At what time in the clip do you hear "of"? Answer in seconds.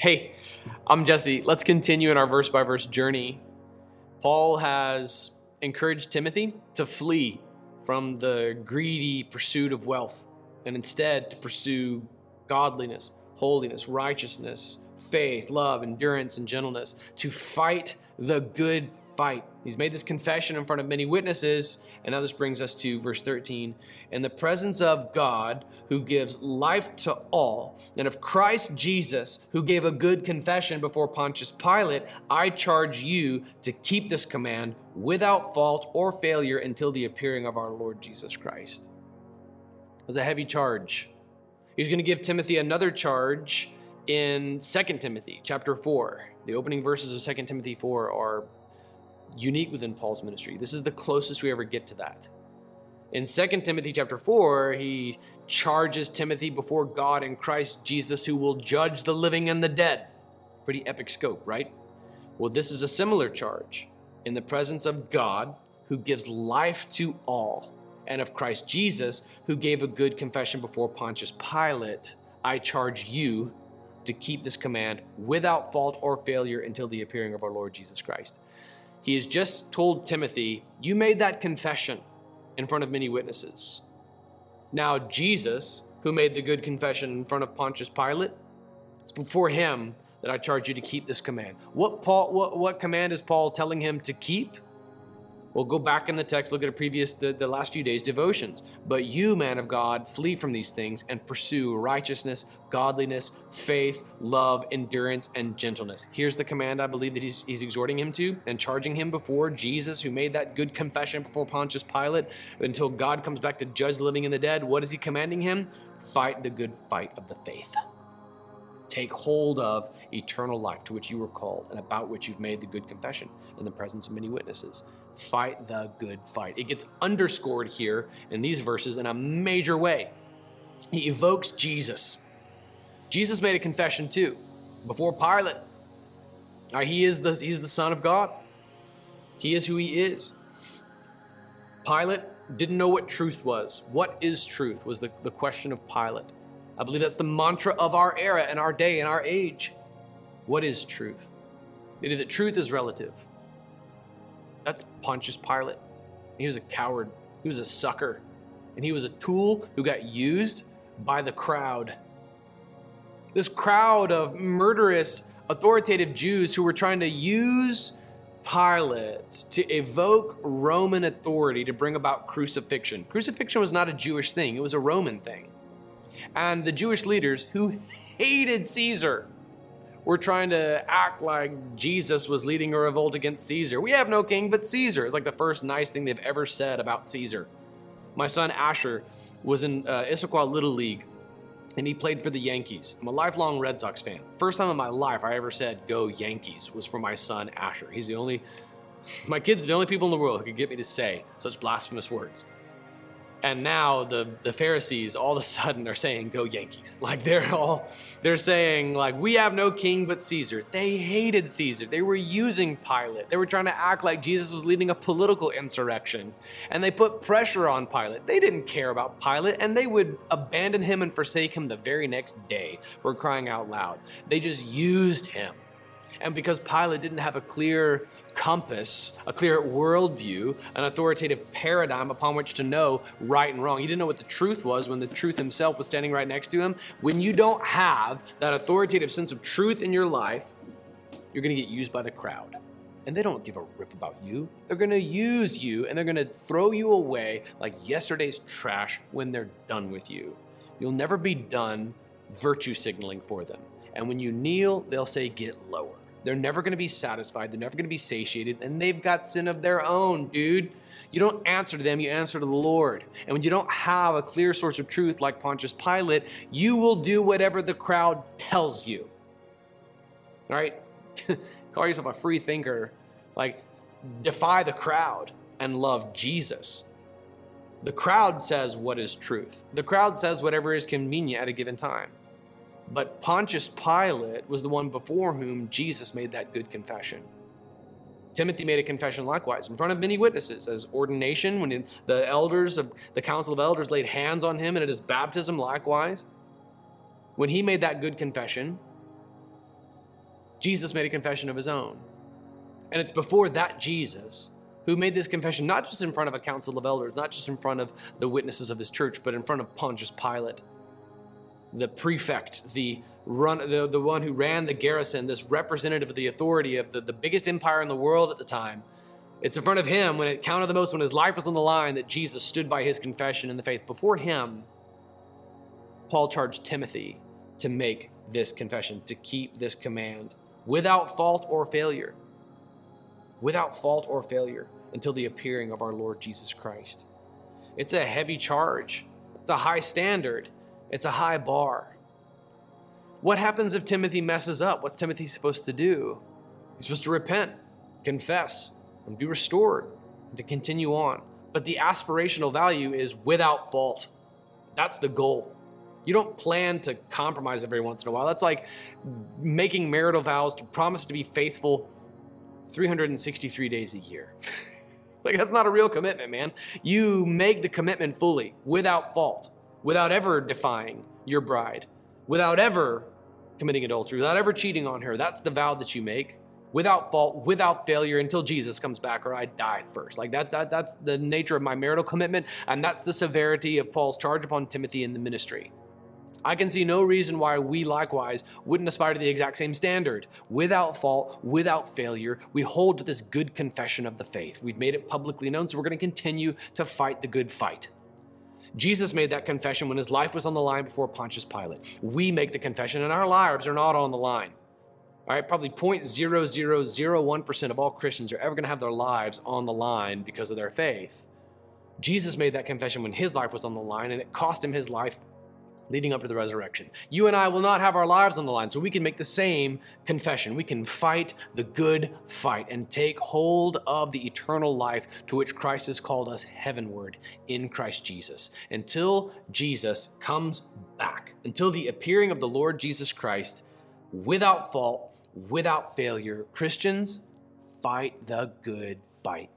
9.74-9.84, 20.80-20.88, 24.80-25.12, 28.08-28.18, 37.46-37.58, 47.12-47.36, 64.86-65.10, 68.20-68.32, 77.34-77.42, 82.84-82.90, 87.42-87.56, 99.58-99.66, 117.16-117.28, 119.58-119.92, 124.06-124.14, 137.92-138.02, 145.72-145.86, 147.74-147.94, 164.12-164.34, 205.32-205.38, 239.32-239.42, 259.48-259.62, 264.78-264.86, 289.92-289.98, 292.78-292.92, 293.52-293.58, 301.48-301.56, 306.28-306.34, 306.78-306.86, 307.80-307.92, 308.70-308.78, 309.60-309.74, 316.08-316.16, 316.76-316.92, 319.78-319.86, 335.72-335.80, 381.56-381.62, 383.78-383.92, 394.06-394.16, 407.70-407.78, 410.50-410.56, 423.86-424.12, 432.30-432.40